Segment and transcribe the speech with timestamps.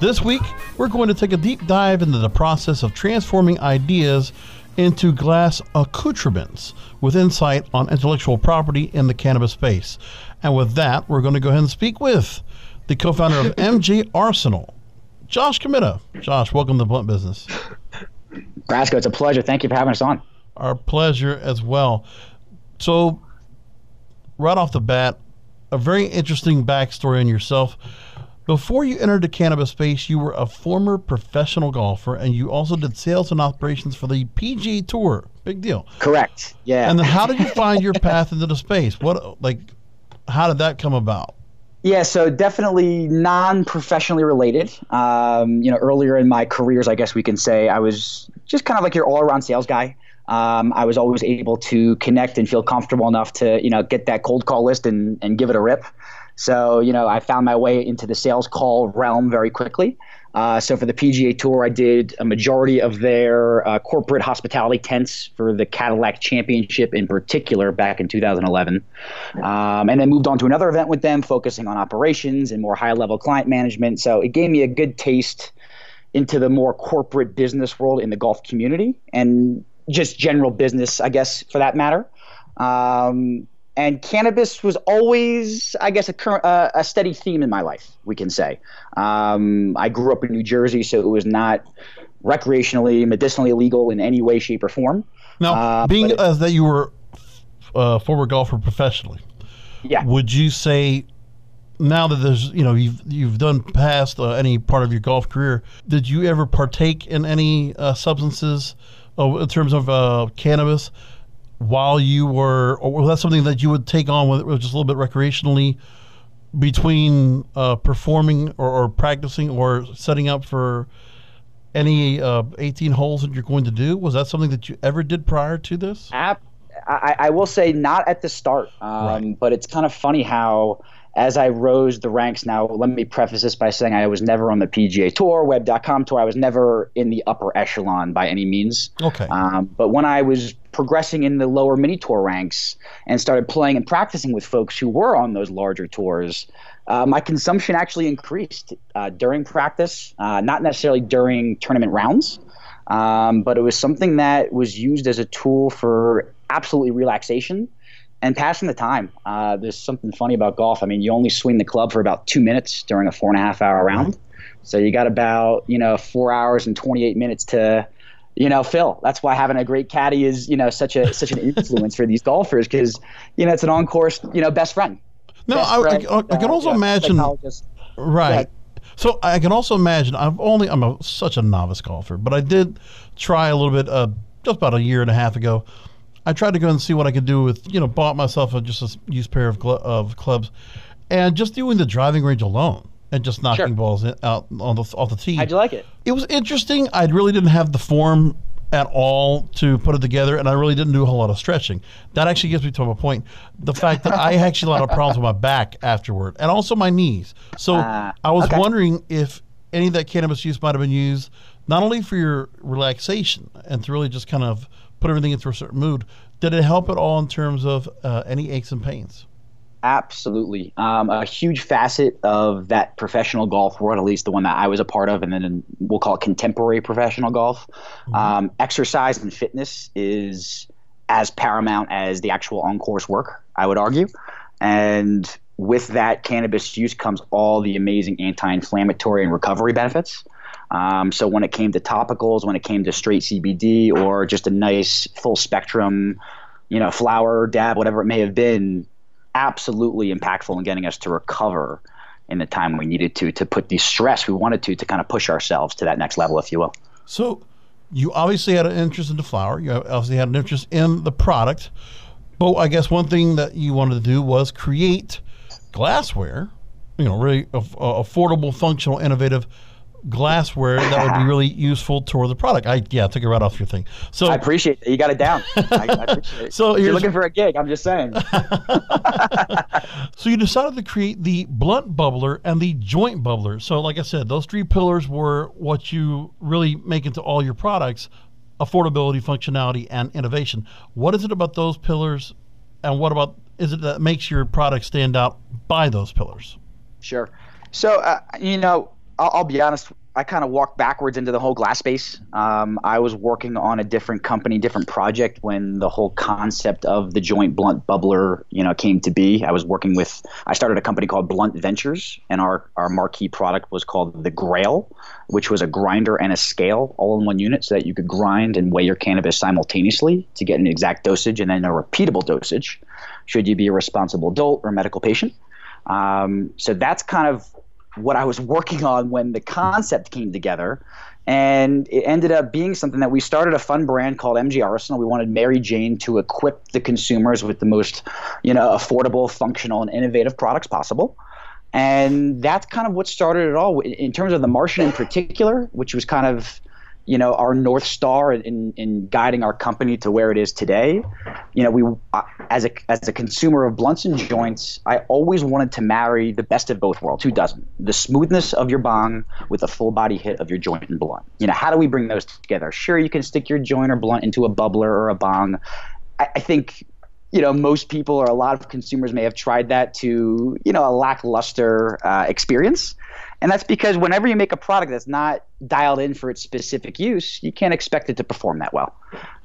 [0.00, 0.40] This week,
[0.78, 4.32] we're going to take a deep dive into the process of transforming ideas
[4.78, 9.98] into glass accoutrements with insight on intellectual property in the cannabis space.
[10.42, 12.40] And with that, we're going to go ahead and speak with
[12.86, 14.72] the co founder of MJ Arsenal,
[15.26, 16.00] Josh Camitta.
[16.20, 17.46] Josh, welcome to Blunt Business.
[18.70, 19.42] Brasco, it's a pleasure.
[19.42, 20.22] Thank you for having us on.
[20.56, 22.06] Our pleasure as well.
[22.78, 23.20] So,
[24.38, 25.18] right off the bat,
[25.70, 27.76] a very interesting backstory on yourself.
[28.46, 32.74] Before you entered the cannabis space, you were a former professional golfer, and you also
[32.74, 35.28] did sales and operations for the PGA Tour.
[35.44, 35.86] Big deal.
[35.98, 36.54] Correct.
[36.64, 36.90] Yeah.
[36.90, 38.98] And then, how did you find your path into the space?
[39.00, 39.58] What, like,
[40.28, 41.34] how did that come about?
[41.82, 44.70] Yeah, so definitely non-professionally related.
[44.90, 48.64] Um, you know, earlier in my careers, I guess we can say I was just
[48.64, 49.96] kind of like your all-around sales guy.
[50.28, 54.06] Um, I was always able to connect and feel comfortable enough to, you know, get
[54.06, 55.84] that cold call list and, and give it a rip.
[56.36, 59.98] So, you know, I found my way into the sales call realm very quickly.
[60.32, 64.78] Uh, so for the PGA Tour, I did a majority of their uh, corporate hospitality
[64.78, 68.84] tents for the Cadillac Championship in particular back in 2011.
[69.42, 72.76] Um, and then moved on to another event with them, focusing on operations and more
[72.76, 73.98] high level client management.
[73.98, 75.52] So it gave me a good taste
[76.14, 81.08] into the more corporate business world in the golf community and just general business, I
[81.08, 82.06] guess, for that matter.
[82.56, 87.60] Um, and cannabis was always, I guess, a, current, uh, a steady theme in my
[87.60, 88.60] life, we can say.
[88.96, 91.62] Um, I grew up in New Jersey, so it was not
[92.24, 95.04] recreationally, medicinally illegal in any way, shape, or form.
[95.40, 96.92] Now, Uh, being it- as that you were
[97.74, 99.20] a former golfer professionally,
[99.82, 100.04] Yeah.
[100.04, 101.04] would you say
[101.78, 105.30] now that there's you know you've you've done past uh, any part of your golf
[105.30, 108.74] career did you ever partake in any uh, substances
[109.18, 110.90] uh, in terms of uh, cannabis
[111.60, 114.76] while you were or was that something that you would take on with just a
[114.78, 115.76] little bit recreationally
[116.58, 120.88] between uh, performing or, or practicing or setting up for
[121.74, 125.02] any uh, 18 holes that you're going to do was that something that you ever
[125.02, 126.42] did prior to this App,
[126.88, 129.38] I, I will say not at the start, um, Right.
[129.38, 130.82] but it's kind of funny how
[131.16, 132.46] as I rose the ranks.
[132.46, 136.04] Now, let me preface this by saying I was never on the PGA Tour, Web.com
[136.04, 136.20] Tour.
[136.20, 138.90] I was never in the upper echelon by any means.
[139.02, 142.76] okay Um, but when I was progressing in the lower mini tour ranks
[143.06, 146.46] and started playing and practicing with folks who were on those larger tours,
[146.86, 152.38] uh, my consumption actually increased uh, during practice, uh, not necessarily during tournament rounds,
[152.86, 157.68] um, but it was something that was used as a tool for absolutely relaxation
[158.22, 159.10] and passing the time.
[159.24, 160.82] Uh, there's something funny about golf.
[160.82, 163.38] I mean, you only swing the club for about two minutes during a four and
[163.38, 164.18] a half hour round.
[164.62, 167.88] So you got about, you know, four hours and 28 minutes to,
[168.36, 169.00] you know, fill.
[169.02, 172.06] That's why having a great caddy is, you know, such a such an influence for
[172.06, 173.00] these golfers because,
[173.36, 174.98] you know, it's an on course, you know, best friend.
[175.46, 177.40] no Best I, I, friend, I, I can uh, also you know, imagine.
[177.96, 178.48] Right.
[178.96, 180.14] So I can also imagine.
[180.14, 182.78] I've only I'm a, such a novice golfer, but I did
[183.16, 184.08] try a little bit uh,
[184.44, 185.64] just about a year and a half ago.
[186.26, 188.54] I tried to go and see what I could do with you know bought myself
[188.54, 190.50] a, just a used pair of glo- of clubs,
[191.10, 193.74] and just doing the driving range alone and just knocking Sure.
[193.74, 195.36] balls in, out on the off the tee.
[195.36, 195.86] How'd you like it?
[196.04, 196.88] It was interesting.
[196.92, 198.36] I really didn't have the form
[198.72, 201.36] at all to put it together, and I really didn't do a whole lot of
[201.38, 201.82] stretching.
[202.14, 203.24] That actually gets me to my point.
[203.58, 206.50] The fact that I actually had a lot of problems with my back afterward, and
[206.50, 207.34] also my knees.
[207.58, 208.58] So Ah, I was okay.
[208.58, 209.42] wondering if
[209.72, 211.30] any of that cannabis use might have been used
[211.66, 214.68] not only for your relaxation and to really just kind of
[215.00, 216.04] put everything into a certain mood.
[216.38, 219.26] Did it help at all in terms of uh, any aches and pains?
[219.82, 220.74] Absolutely.
[220.76, 224.68] Um, a huge facet of that professional golf world, at least the one that I
[224.68, 227.66] was a part of, and then in, we'll call it contemporary professional golf,
[228.12, 230.66] um, exercise and fitness is
[231.08, 234.06] as paramount as the actual on course work, I would argue.
[234.60, 240.24] And with that cannabis use comes all the amazing anti-inflammatory and recovery benefits.
[240.70, 244.46] Um, so when it came to topicals, when it came to straight CBD or just
[244.46, 246.20] a nice full spectrum,
[246.68, 248.86] you know, flower dab, whatever it may have been,
[249.34, 251.80] absolutely impactful in getting us to recover
[252.28, 255.00] in the time we needed to to put the stress we wanted to to kind
[255.00, 256.72] of push ourselves to that next level, if you will.
[257.04, 257.42] So
[257.92, 259.58] you obviously had an interest in the flower.
[259.58, 261.70] You obviously had an interest in the product.
[262.38, 265.20] But I guess one thing that you wanted to do was create
[265.72, 266.48] glassware,
[266.96, 269.46] you know, really affordable, functional, innovative
[270.08, 272.66] glassware that would be really useful toward the product.
[272.66, 273.86] I yeah, I took it right off your thing.
[274.10, 275.42] So I appreciate that You got it down.
[275.56, 276.54] I, I appreciate it.
[276.54, 277.56] So you're looking for a gig.
[277.56, 278.14] I'm just saying.
[280.16, 283.60] so you decided to create the blunt bubbler and the joint bubbler.
[283.60, 287.54] So like I said, those three pillars were what you really make into all your
[287.54, 288.08] products
[288.60, 290.66] affordability, functionality, and innovation.
[290.94, 292.34] What is it about those pillars,
[292.84, 296.58] and what about is it that makes your product stand out by those pillars?
[297.00, 297.30] Sure.
[297.72, 299.92] So, uh, you know, I'll, I'll be honest.
[300.16, 302.18] I kind of walked backwards into the whole glass space.
[302.32, 307.14] Um, I was working on a different company, different project when the whole concept of
[307.14, 309.44] the joint blunt bubbler, you know, came to be.
[309.44, 310.22] I was working with.
[310.46, 314.30] I started a company called Blunt Ventures, and our our marquee product was called the
[314.30, 314.90] Grail,
[315.28, 318.08] which was a grinder and a scale all in one unit, so that you could
[318.08, 322.24] grind and weigh your cannabis simultaneously to get an exact dosage and then a repeatable
[322.24, 322.80] dosage,
[323.26, 325.34] should you be a responsible adult or medical patient.
[325.86, 327.46] Um, so that's kind of
[327.96, 330.80] what I was working on when the concept came together.
[331.26, 334.98] And it ended up being something that we started a fun brand called MJ Arsenal.
[334.98, 338.02] We wanted Mary Jane to equip the consumers with the most,
[338.42, 341.16] you know, affordable, functional, and innovative products possible.
[341.72, 343.80] And that's kind of what started it all.
[343.80, 346.60] In terms of the Martian in particular, which was kind of
[347.10, 351.02] you know our north star in, in guiding our company to where it is today.
[351.54, 351.82] You know we
[352.50, 356.44] as a as a consumer of blunts and joints i always wanted to marry the
[356.44, 357.24] best of both worlds.
[357.24, 357.66] Who doesn't?
[357.84, 361.24] The smoothness of your bong with a full body hit of your joint and blunt.
[361.40, 362.70] You know how do we bring those together?
[362.70, 365.58] Sure you can stick your joint or blunt into a bubbler or a bong.
[366.20, 366.84] I, I think
[367.30, 370.72] you know most people or a lot of consumers may have tried that to you
[370.72, 372.94] know a lackluster uh, experience
[373.42, 376.98] and that's because whenever you make a product that's not dialed in for its specific
[376.98, 378.94] use, you can't expect it to perform that well.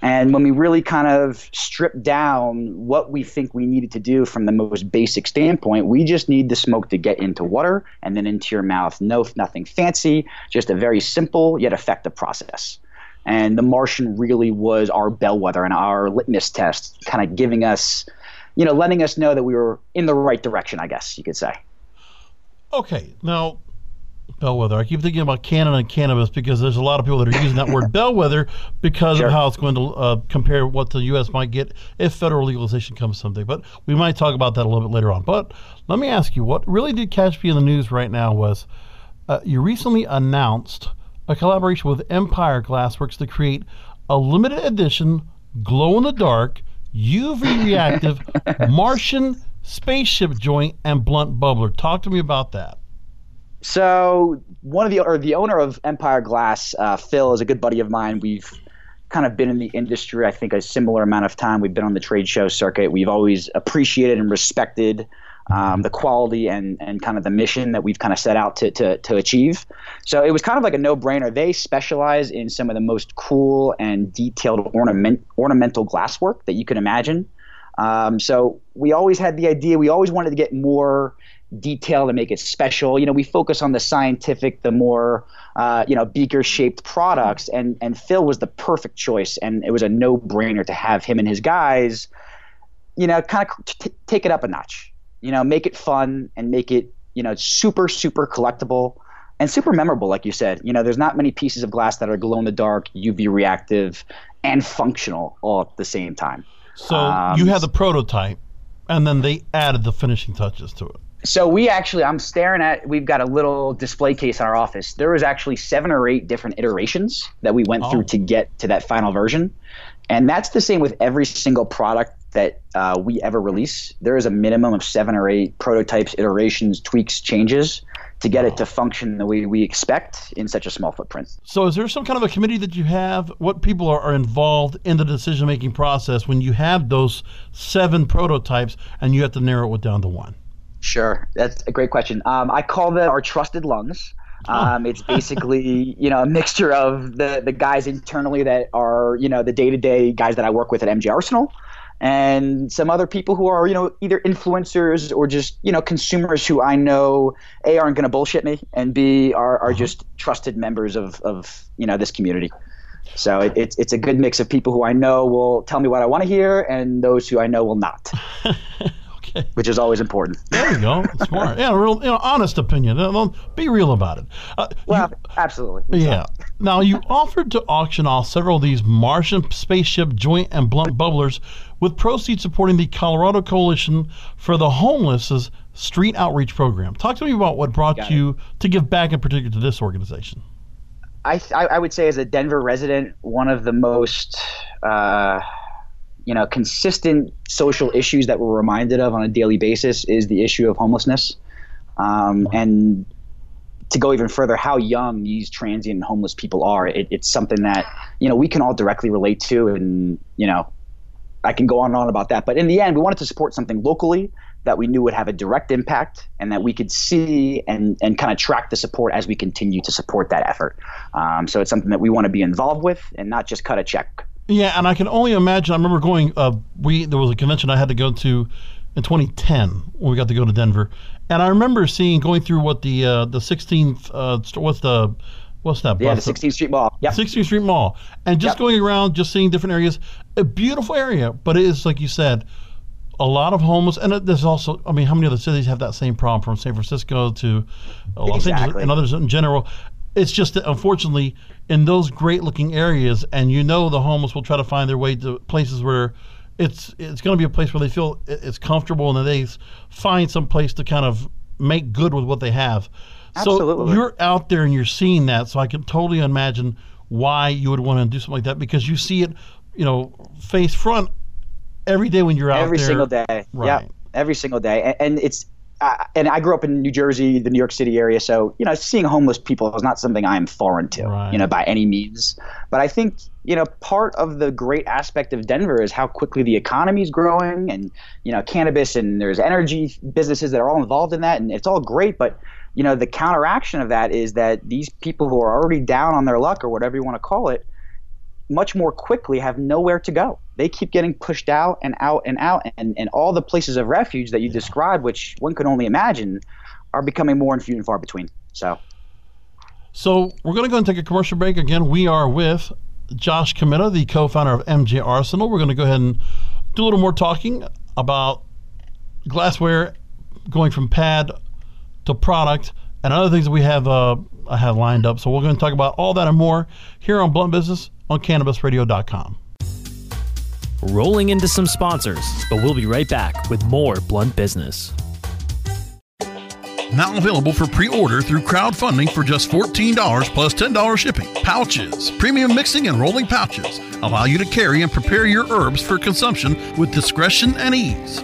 [0.01, 4.25] And when we really kind of strip down what we think we needed to do
[4.25, 8.17] from the most basic standpoint, we just need the smoke to get into water and
[8.17, 8.99] then into your mouth.
[8.99, 12.79] No, nothing fancy, just a very simple yet effective process.
[13.25, 18.05] And the Martian really was our bellwether and our litmus test, kind of giving us,
[18.55, 21.23] you know, letting us know that we were in the right direction, I guess you
[21.23, 21.53] could say.
[22.71, 23.13] Okay.
[23.23, 23.59] Now,
[24.39, 24.75] bellwether.
[24.75, 27.41] I keep thinking about Canada and cannabis because there's a lot of people that are
[27.41, 28.47] using that word bellwether
[28.81, 29.27] because sure.
[29.27, 31.29] of how it's going to uh, compare what the U.S.
[31.29, 33.43] might get if federal legalization comes someday.
[33.43, 35.23] But we might talk about that a little bit later on.
[35.23, 35.53] But
[35.87, 38.67] let me ask you, what really did catch me in the news right now was
[39.27, 40.89] uh, you recently announced
[41.27, 43.63] a collaboration with Empire Glassworks to create
[44.09, 45.21] a limited edition,
[45.63, 46.61] glow in the dark,
[46.95, 48.19] UV reactive
[48.69, 51.75] Martian spaceship joint and blunt bubbler.
[51.75, 52.77] Talk to me about that.
[53.61, 57.59] So one of the or the owner of Empire Glass, uh, Phil, is a good
[57.59, 58.19] buddy of mine.
[58.19, 58.47] We've
[59.09, 61.61] kind of been in the industry, I think, a similar amount of time.
[61.61, 62.91] We've been on the trade show circuit.
[62.91, 65.07] We've always appreciated and respected
[65.51, 68.55] um, the quality and, and kind of the mission that we've kind of set out
[68.57, 69.65] to, to, to achieve.
[70.05, 71.33] So it was kind of like a no brainer.
[71.33, 76.65] They specialize in some of the most cool and detailed ornament, ornamental glasswork that you
[76.65, 77.29] can imagine.
[77.77, 81.15] Um, so we always had the idea, we always wanted to get more
[81.59, 82.97] detail to make it special.
[82.97, 85.25] You know, we focus on the scientific, the more
[85.55, 89.71] uh, you know beaker shaped products, and and Phil was the perfect choice, and it
[89.71, 92.07] was a no brainer to have him and his guys,
[92.95, 94.93] you know, kind of t- take it up a notch.
[95.25, 98.97] You know, make it fun and make it you know super super collectible
[99.39, 100.61] and super memorable, like you said.
[100.63, 103.27] You know, there's not many pieces of glass that are glow in the dark, UV
[103.29, 104.05] reactive,
[104.43, 106.45] and functional all at the same time.
[106.75, 108.37] So um, you had the prototype,
[108.87, 110.95] and then they added the finishing touches to it.
[111.23, 112.87] So we actually, I'm staring at.
[112.87, 114.93] We've got a little display case in our office.
[114.93, 117.91] There was actually seven or eight different iterations that we went oh.
[117.91, 119.53] through to get to that final version,
[120.09, 123.93] and that's the same with every single product that uh, we ever release.
[124.01, 127.81] There is a minimum of seven or eight prototypes, iterations, tweaks, changes
[128.19, 131.29] to get it to function the way we expect in such a small footprint.
[131.43, 133.31] So, is there some kind of a committee that you have?
[133.39, 138.05] What people are, are involved in the decision making process when you have those seven
[138.05, 140.35] prototypes and you have to narrow it down to one?
[140.79, 142.21] Sure, that's a great question.
[142.25, 144.13] Um, I call them our trusted lungs.
[144.47, 149.27] Um, it's basically you know a mixture of the the guys internally that are you
[149.27, 151.51] know the day to day guys that I work with at MJ Arsenal,
[152.05, 156.45] and some other people who are you know either influencers or just you know consumers
[156.45, 157.33] who I know
[157.65, 161.63] a aren't going to bullshit me and b are are just trusted members of of
[161.77, 162.51] you know this community.
[163.15, 165.87] So it, it's it's a good mix of people who I know will tell me
[165.89, 168.11] what I want to hear and those who I know will not.
[169.27, 169.49] Okay.
[169.55, 170.37] Which is always important.
[170.51, 171.03] There you go.
[171.25, 171.57] Smart.
[171.57, 172.95] Yeah, real, you know, honest opinion.
[173.55, 174.25] Be real about it.
[174.57, 176.03] Uh, Well, absolutely.
[176.03, 176.25] yeah.
[176.59, 181.39] Now, you offered to auction off several of these Martian spaceship joint and blunt bubblers
[181.79, 186.95] with proceeds supporting the Colorado Coalition for the Homeless's street outreach program.
[186.95, 188.13] Talk to me about what brought Got it.
[188.13, 190.41] you to give back in particular to this organization.
[191.25, 194.37] I, I I would say as a Denver resident, one of the most
[194.83, 195.41] uh,
[196.25, 200.43] you know consistent social issues that we're reminded of on a daily basis is the
[200.43, 201.35] issue of homelessness,
[201.97, 203.05] um, and
[203.89, 206.87] to go even further, how young these transient homeless people are.
[206.87, 207.85] It, it's something that
[208.19, 210.71] you know we can all directly relate to, and you know
[211.45, 212.45] I can go on and on about that.
[212.45, 214.31] But in the end, we wanted to support something locally
[214.65, 218.17] that we knew would have a direct impact and that we could see and, and
[218.17, 220.77] kind of track the support as we continue to support that effort.
[221.13, 223.79] Um, so it's something that we want to be involved with and not just cut
[223.79, 224.25] a check.
[224.47, 225.73] Yeah, and I can only imagine.
[225.73, 226.31] I remember going.
[226.37, 228.47] Uh, we there was a convention I had to go to
[228.95, 230.91] in 2010 when we got to go to Denver,
[231.31, 234.11] and I remember seeing going through what the uh, the 16th.
[234.13, 235.15] Uh, what's the
[235.65, 235.99] what's that?
[235.99, 236.95] Yeah, the 16th Street Mall.
[237.01, 238.59] Yeah, 16th Street Mall, and just Yep.
[238.59, 239.99] going around, just seeing different areas.
[240.37, 242.45] A beautiful area, but it is like you said,
[243.19, 244.81] a lot of homeless, and there's also.
[244.85, 246.41] I mean, how many other cities have that same problem?
[246.41, 247.65] From San Francisco to
[248.15, 249.67] Los Angeles and others in general.
[250.15, 251.35] It's just that unfortunately,
[251.67, 255.15] in those great-looking areas, and you know the homeless will try to find their way
[255.17, 256.13] to places where
[256.57, 259.45] it's it's going to be a place where they feel it's comfortable and they
[259.89, 261.27] find some place to kind of
[261.59, 262.89] make good with what they have.
[263.43, 263.93] So Absolutely.
[263.93, 266.77] you're out there and you're seeing that, so I can totally imagine
[267.09, 269.31] why you would want to do something like that because you see it,
[269.75, 271.09] you know, face front
[271.85, 272.87] every day when you're out every there.
[272.87, 273.25] single day.
[273.53, 273.65] Right.
[273.65, 273.81] Yeah,
[274.13, 274.81] every single day.
[274.83, 275.45] And, and it's
[275.81, 278.65] uh, and I grew up in New Jersey, the New York City area, so you
[278.65, 281.33] know, seeing homeless people is not something I am foreign to, Right.
[281.33, 282.39] you know, by any means.
[282.71, 286.41] But I think you know, part of the great aspect of Denver is how quickly
[286.41, 287.91] the economy is growing, and
[288.23, 291.67] you know, cannabis and there's energy businesses that are all involved in that, and it's
[291.67, 292.39] all great, but.
[292.75, 296.25] You know, the counteraction of that is that these people who are already down on
[296.25, 297.65] their luck, or whatever you want to call it,
[298.49, 300.39] much more quickly have nowhere to go.
[300.57, 303.87] They keep getting pushed out and out and out, and, and all the places of
[303.87, 306.41] refuge that you described, which one could only imagine,
[306.93, 308.29] are becoming more and few and far between.
[308.53, 308.77] So,
[309.91, 311.57] So we're going to go and take a commercial break.
[311.57, 312.71] Again, we are with
[313.15, 315.49] Josh Camitta, the co-founder of MJ Arsenal.
[315.49, 316.19] We're going to go ahead and
[316.75, 317.65] do a little more talking
[317.97, 318.43] about
[319.27, 319.93] glassware
[320.49, 321.31] going from pad
[322.05, 324.15] to product and other things that we have uh,
[324.47, 325.19] I have lined up.
[325.19, 326.67] So we're going to talk about all that and more
[326.99, 329.37] here on Blunt Business on CannabisRadio.com.
[330.83, 334.93] Rolling into some sponsors, but we'll be right back with more Blunt Business.
[336.93, 341.33] Now available for pre-order through crowdfunding for just $14 plus $10 shipping.
[341.35, 345.97] Pouches, premium mixing and rolling pouches allow you to carry and prepare your herbs for
[345.97, 348.23] consumption with discretion and ease.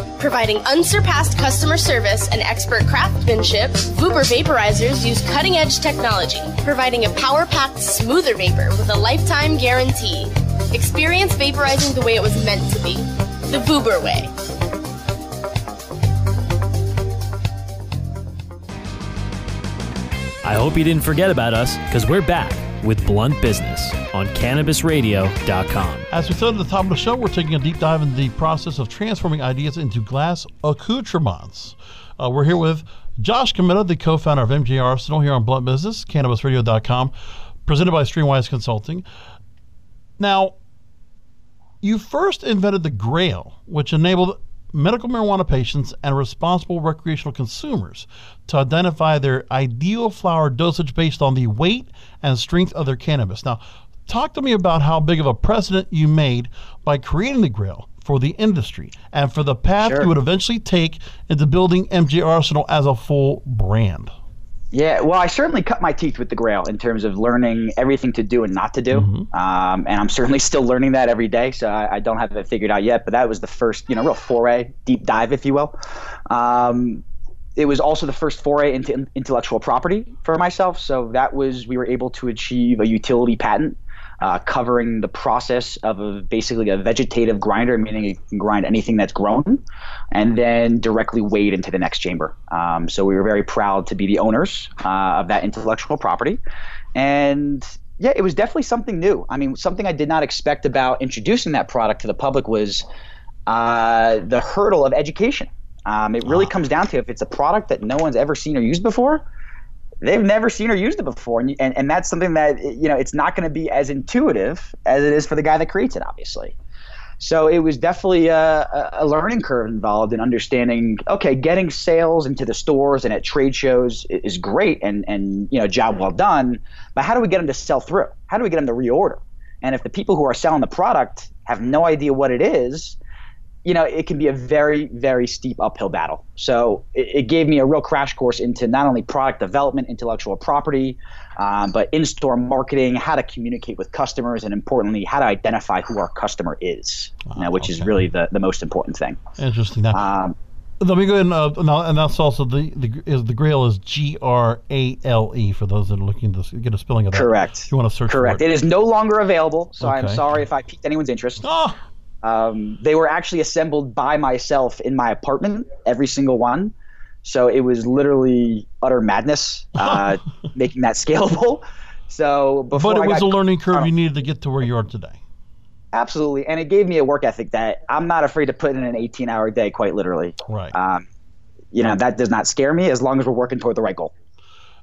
[0.21, 7.09] Providing unsurpassed customer service and expert craftsmanship, Vuber vaporizers use cutting edge technology, providing a
[7.15, 10.31] power packed, smoother vapor with a lifetime guarantee.
[10.75, 12.93] Experience vaporizing the way it was meant to be
[13.49, 14.29] the Vuber way.
[20.45, 25.99] I hope you didn't forget about us because we're back with Blunt Business on CannabisRadio.com.
[26.11, 28.15] As we said at the top of the show, we're taking a deep dive into
[28.15, 31.75] the process of transforming ideas into glass accoutrements.
[32.19, 32.83] Uh, we're here with
[33.19, 37.11] Josh Camitta, the co founder of MJ Arsenal, here on Blunt Business, CannabisRadio.com,
[37.65, 39.03] presented by Strainwise Consulting.
[40.19, 40.55] Now,
[41.81, 44.39] you first invented the Grail, which enabled
[44.73, 48.07] medical marijuana patients and responsible recreational consumers
[48.47, 51.87] to identify their ideal flower dosage based on the weight
[52.23, 53.43] and strength of their cannabis.
[53.45, 53.59] Now,
[54.07, 56.49] talk to me about how big of a precedent you made
[56.83, 60.01] by creating the Grail for the industry and for the path Sure.
[60.01, 60.99] you would eventually take
[61.29, 64.09] into building MJ Arsenal as a full brand.
[64.73, 68.13] Yeah, well, I certainly cut my teeth with the Grail in terms of learning everything
[68.13, 71.51] to do and not to do, um, and I'm certainly still learning that every day.
[71.51, 73.95] So I, I don't have it figured out yet, but that was the first, you
[73.95, 75.77] know, real foray, deep dive, if you will.
[76.29, 77.03] Um,
[77.57, 80.79] it was also the first foray into intellectual property for myself.
[80.79, 83.77] So that was we were able to achieve a utility patent
[84.21, 88.95] uh, covering the process of a, basically a vegetative grinder, meaning it can grind anything
[88.97, 89.61] that's grown,
[90.11, 92.35] and then directly weighed into the next chamber.
[92.51, 96.39] Um, so we were very proud to be the owners uh, of that intellectual property,
[96.95, 97.65] and
[97.97, 99.25] yeah, it was definitely something new.
[99.29, 102.83] I mean, something I did not expect about introducing that product to the public was
[103.47, 105.47] uh, the hurdle of education.
[105.85, 108.57] Um, it really comes down to if it's a product that no one's ever seen
[108.57, 109.23] or used before,
[110.01, 112.95] they've never seen or used it before, and and, and that's something that you know
[112.95, 115.95] it's not going to be as intuitive as it is for the guy that creates
[115.95, 116.57] it, obviously.
[117.19, 120.97] So it was definitely a, a- learning curve involved in understanding.
[121.07, 125.59] Okay, getting sales into the stores and at trade shows is great, and and you
[125.59, 126.59] know job well done.
[126.95, 128.05] But how do we get them to sell through?
[128.25, 129.19] How do we get them to reorder?
[129.61, 132.97] And if the people who are selling the product have no idea what it is,
[133.63, 136.25] you know, it can be a very, very steep uphill battle.
[136.35, 140.35] So it, it gave me a real crash course into not only product development, intellectual
[140.35, 140.97] property,
[141.37, 145.81] um, but in store marketing, how to communicate with customers, and importantly, how to identify
[145.81, 149.15] who our customer is, you know, which is really the, the most important thing.
[149.37, 149.83] Interesting.
[149.83, 150.35] Now, Um,
[150.79, 153.67] let me go ahead and, uh, now, and that's also the the is the Grail
[153.67, 157.05] is G R A L E for those that are looking to get a spelling
[157.05, 157.19] of that.
[157.19, 157.69] Correct.
[157.69, 158.39] You want to search Correct.
[158.39, 158.49] for it.
[158.49, 161.41] It is no longer available, so I'm sorry if I piqued anyone's interest.
[161.43, 161.75] Oh.
[162.23, 166.73] Um, they were actually assembled by myself in my apartment, every single one.
[167.23, 170.17] So it was literally utter madness uh,
[170.55, 171.63] making that scalable.
[172.07, 174.75] So before But it was a learning curve you needed to get to where you
[174.75, 175.21] are today.
[175.93, 178.83] Absolutely, and it gave me a work ethic that I'm not afraid to put in
[178.83, 180.35] an 18-hour day, quite literally.
[180.47, 180.73] Right.
[180.73, 181.07] Um,
[181.71, 183.95] you know that does not scare me as long as we're working toward the right
[183.95, 184.13] goal.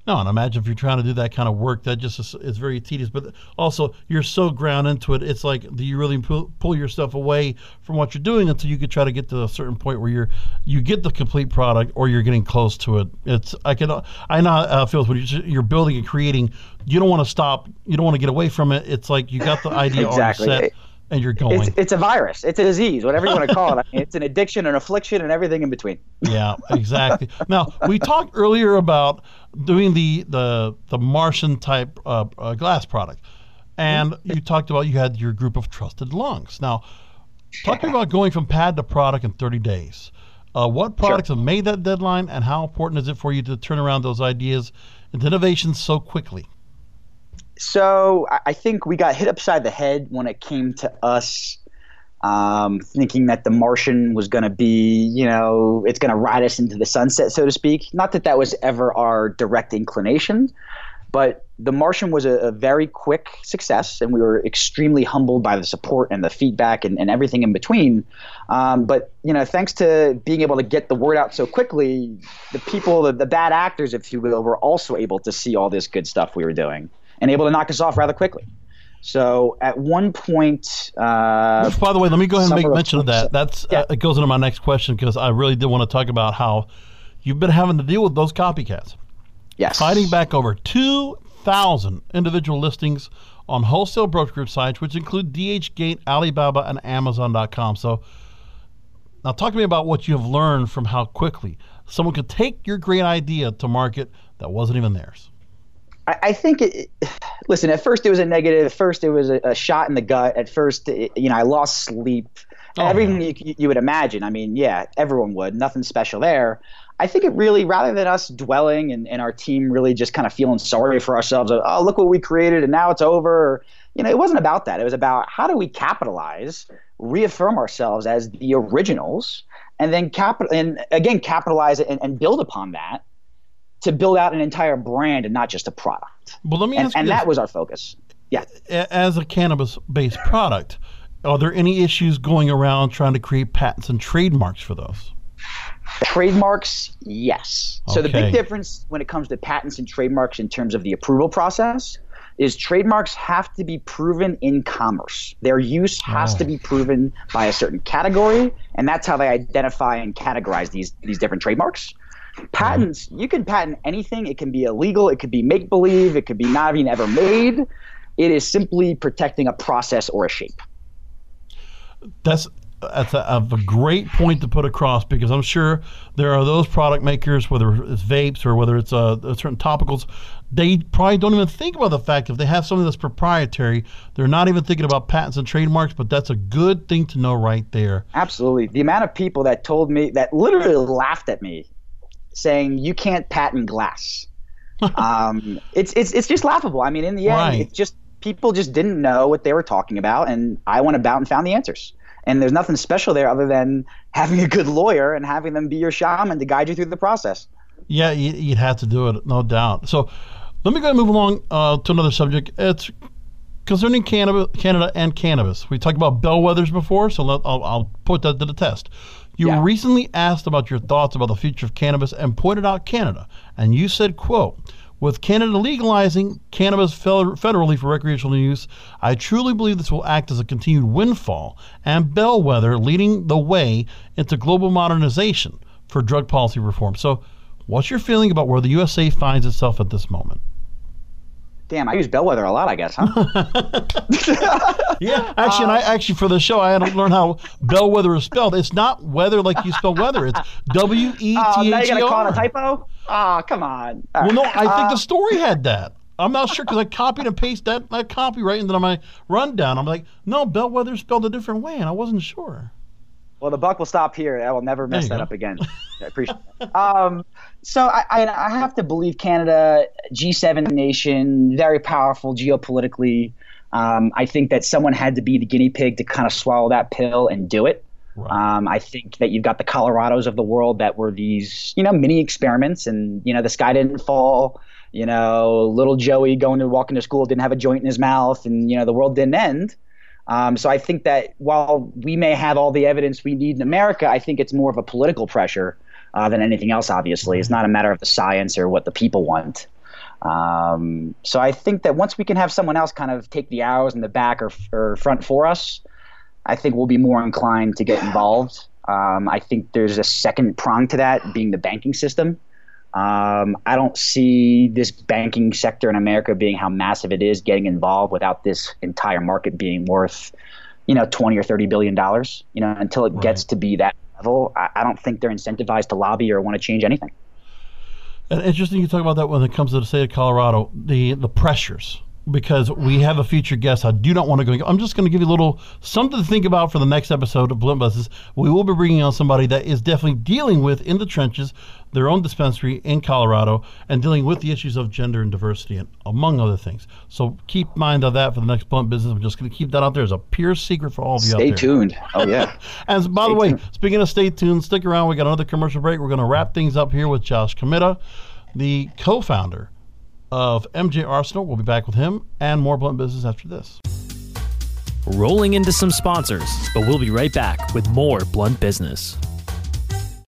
[0.08, 2.34] No, and imagine if you're trying to do that kind of work, that just is,
[2.36, 3.10] is very tedious.
[3.10, 5.22] But also, you're so ground into it.
[5.22, 8.78] It's like, do you really pull, pull yourself away from what you're doing until you
[8.78, 10.30] could try to get to a certain point where you're
[10.64, 13.08] you get the complete product or you're getting close to it.
[13.26, 13.90] It's I can
[14.30, 16.54] I know uh, it feels when you're, you're building and creating.
[16.86, 17.68] You don't want to stop.
[17.84, 18.88] You don't want to get away from it.
[18.88, 20.46] It's like you got the idea Exactly.
[20.46, 20.72] set,
[21.10, 21.60] and you're going.
[21.60, 22.44] It's, it's a virus.
[22.44, 23.04] It's a disease.
[23.04, 23.86] Whatever you want to call it.
[23.86, 25.98] I mean, it's an addiction, an affliction, and everything in between.
[26.20, 27.28] Yeah, exactly.
[27.48, 29.24] now we talked earlier about
[29.64, 33.20] doing the the the Martian type uh, uh, glass product,
[33.76, 36.60] and you talked about you had your group of trusted lungs.
[36.60, 36.82] Now,
[37.64, 40.12] talking about going from pad to product in 30 days.
[40.54, 43.56] Uh, what products have made that deadline, and how important is it for you to
[43.56, 44.72] turn around those ideas
[45.12, 46.46] into innovations so quickly?
[47.58, 51.58] So I- think we got hit upside the head when it came to us
[52.22, 56.42] um, thinking that the Martian was going to be, you know, it's going to ride
[56.42, 57.92] us into the sunset, so to speak.
[57.92, 60.52] Not that that was ever our direct inclination,
[61.12, 65.56] but the Martian was a, a very quick success, and we were extremely humbled by
[65.56, 68.04] the support and the feedback and, and everything in between.
[68.48, 72.18] Um, but you know, thanks to being able to get the word out so quickly,
[72.52, 75.70] the people, the, the bad actors, if you will, were also able to see all
[75.70, 78.46] this good stuff we were doing and able to knock us off rather quickly.
[79.00, 82.66] So at one point, uh, Which, by the way, let me go ahead and make
[82.66, 83.32] of mention of that.
[83.32, 86.08] That's uh, it goes into my next question because I really did want to talk
[86.08, 86.66] about how
[87.22, 88.96] you've been having to deal with those copycats.
[89.56, 89.78] Yes.
[89.78, 93.10] Fighting back over 2,000 individual listings
[93.48, 97.76] on wholesale brokerage sites, which include DHgate, Alibaba, and Amazon.com.
[97.76, 98.02] So
[99.24, 102.66] now talk to me about what you have learned from how quickly someone could take
[102.66, 105.30] your great idea to market that wasn't even theirs.
[106.08, 106.90] I, I think it,
[107.48, 108.66] listen, at first it was a negative.
[108.66, 110.36] At first it was a, a shot in the gut.
[110.36, 112.26] At first, it, you know, I lost sleep.
[112.78, 114.22] Oh, Everything you, you would imagine.
[114.22, 115.54] I mean, yeah, everyone would.
[115.54, 116.60] Nothing special there.
[117.00, 120.26] I think it really, rather than us dwelling and, and our team really just kind
[120.26, 123.64] of feeling sorry for ourselves, of, oh, look what we created and now it's over.
[123.94, 124.80] You know, it wasn't about that.
[124.80, 126.66] It was about how do we capitalize,
[126.98, 129.44] reaffirm ourselves as the originals,
[129.78, 133.02] and then capital and again capitalize it and, and build upon that
[133.82, 136.36] to build out an entire brand and not just a product.
[136.44, 137.96] Well, let me and, and that was our focus.
[138.30, 138.44] Yeah.
[138.68, 140.78] As a cannabis-based product,
[141.24, 145.12] are there any issues going around trying to create patents and trademarks for those?
[146.04, 147.80] Trademarks, yes.
[147.88, 147.94] Okay.
[147.94, 150.92] So the big difference when it comes to patents and trademarks in terms of the
[150.92, 151.98] approval process
[152.38, 155.34] is trademarks have to be proven in commerce.
[155.42, 156.38] Their use has Oh.
[156.38, 156.60] to be oh.
[156.62, 161.42] proven by a certain category, and that's how they identify and categorize these these different
[161.42, 161.94] trademarks.
[162.52, 164.26] Patents, you can patent anything.
[164.26, 167.06] It can be illegal, it could be make believe, it could be not even ever
[167.06, 167.60] made.
[168.16, 170.60] It is simply protecting a process or a shape.
[172.24, 172.48] That's
[172.80, 175.82] that's a, a great point to put across because I'm sure
[176.16, 180.06] there are those product makers, whether it's vapes or whether it's uh, certain topicals,
[180.52, 184.28] they probably don't even think about the fact if they have something that's proprietary, they're
[184.28, 185.92] not even thinking about patents and trademarks.
[185.92, 188.06] But that's a good thing to know right there.
[188.14, 188.68] Absolutely.
[188.68, 191.66] The amount of people that told me that literally laughed at me
[192.38, 194.26] saying you can't patent glass.
[194.94, 196.82] um, it's it's it's just laughable.
[196.82, 197.60] I mean, in the end, Right.
[197.62, 201.18] it's just people just didn't know what they were talking about, and I went about
[201.18, 201.92] and found the answers.
[202.24, 205.76] And there's nothing special there other than having a good lawyer and having them be
[205.76, 207.46] your shaman to guide you through the process.
[207.86, 209.88] Yeah, you, you'd have to do it, no doubt.
[209.88, 210.10] So
[210.64, 212.50] let me go and move along uh, to another subject.
[212.58, 212.90] It's
[213.68, 215.68] concerning Canada, Canada and cannabis.
[215.68, 218.88] We talked about bellwethers before, so let, I'll, I'll put that to the test.
[219.36, 222.86] You were recently asked about your thoughts about the future of cannabis and pointed out
[222.86, 224.58] Canada, and you said, "quote."
[225.00, 228.66] With Canada legalizing cannabis federally for recreational use,
[229.00, 233.86] I truly believe this will act as a continued windfall and bellwether leading the way
[234.16, 236.96] into global modernization for drug policy reform.
[236.96, 237.22] So,
[237.66, 240.40] what's your feeling about where the USA finds itself at this moment?
[241.68, 243.06] Damn, I use bellwether a lot, I guess, huh?
[245.00, 248.24] Yeah, actually, and I actually for the show I had to learn how bellwether is
[248.24, 248.54] spelled.
[248.54, 250.26] It's not weather like you spell weather.
[250.26, 250.40] It's
[250.72, 252.34] W E Oh, T now H E gonna call it a R.
[252.34, 252.86] typo?
[253.08, 254.06] Oh, come on.
[254.14, 254.42] All Well, no.
[254.44, 255.92] I think Uh, the story had that.
[256.18, 259.78] I'm not sure because I copied and pasted that, that copy right into my rundown.
[259.78, 262.72] I'm like, no, bellwether spelled a different way, and I wasn't sure.
[263.38, 264.42] Well, the buck will stop here.
[264.42, 265.22] I will never mess that go.
[265.22, 265.58] up again.
[266.02, 266.74] I appreciate it.
[266.74, 267.24] Um,
[267.62, 273.32] so I, I, I have to believe Canada, G7 nation, very powerful geopolitically.
[273.72, 276.68] Um, I think that someone had to be the guinea pig to kind of swallow
[276.70, 277.84] that pill and do it.
[278.26, 281.82] Um, I think that you've got the Colorados of the world that were these, you
[281.82, 284.60] know, mini experiments, and you know, the sky didn't fall.
[284.92, 287.98] You know, little Joey going to walking to school didn't have a joint in his
[287.98, 289.76] mouth, and you know, the world didn't end.
[290.26, 293.62] Um, so I think that while we may have all the evidence we need in
[293.62, 295.78] America, I think it's more of a political pressure
[296.14, 296.90] uh, than anything else.
[296.90, 299.66] Obviously, it's not a matter of the science or what the people want.
[300.22, 303.62] Um, so I think that once we can have someone else kind of take the
[303.62, 305.80] arrows in the back or, or front for us,
[306.44, 308.64] I think we'll be more inclined to get involved.
[308.88, 312.40] Um, I think there's a second prong to that, being the banking system.
[312.94, 317.66] Um, I don't see this banking sector in America being how massive it is getting
[317.66, 320.32] involved without this entire market being worth,
[320.86, 322.44] you know, twenty or thirty billion dollars.
[322.54, 325.88] You know, until it gets to be that level, I, I don't think they're incentivized
[325.88, 327.10] to lobby or want to change anything.
[328.30, 331.14] And interesting you talk about that when it comes to the state of Colorado, the
[331.14, 332.02] the pressures.
[332.30, 334.64] Because we have a featured guest, I do not want to go.
[334.66, 337.10] I'm just going to give you a little something to think about for the next
[337.10, 338.08] episode of Blunt Business.
[338.36, 341.54] We will be bringing on somebody that is definitely dealing with in the trenches
[341.92, 345.88] their own dispensary in Colorado and dealing with the issues of gender and diversity, and
[346.04, 346.86] among other things.
[347.08, 349.12] So keep mind of that for the next Blunt Business.
[349.12, 351.24] I'm just going to keep that out there as a pure secret for all of
[351.24, 351.96] you Stay tuned.
[352.14, 352.56] Oh yeah.
[352.88, 355.08] And by the way, speaking of stay tuned, stick around.
[355.08, 356.00] We got another commercial break.
[356.00, 357.98] We're going to wrap things up here with Josh Camitta,
[358.54, 359.70] the co-founder
[360.30, 361.46] of MJ Arsenal.
[361.46, 363.80] We'll be back with him and more blunt business after this.
[365.06, 369.16] Rolling into some sponsors, but we'll be right back with more blunt business.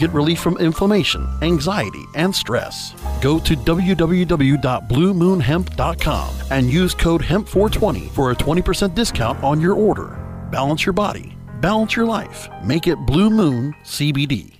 [0.00, 2.94] Get relief from inflammation, anxiety, and stress.
[3.20, 10.16] Go to www.bluemoonhemp.com and use code HEMP420 for a 20% discount on your order.
[10.50, 12.48] Balance your body, balance your life.
[12.64, 14.59] Make it Blue Moon CBD.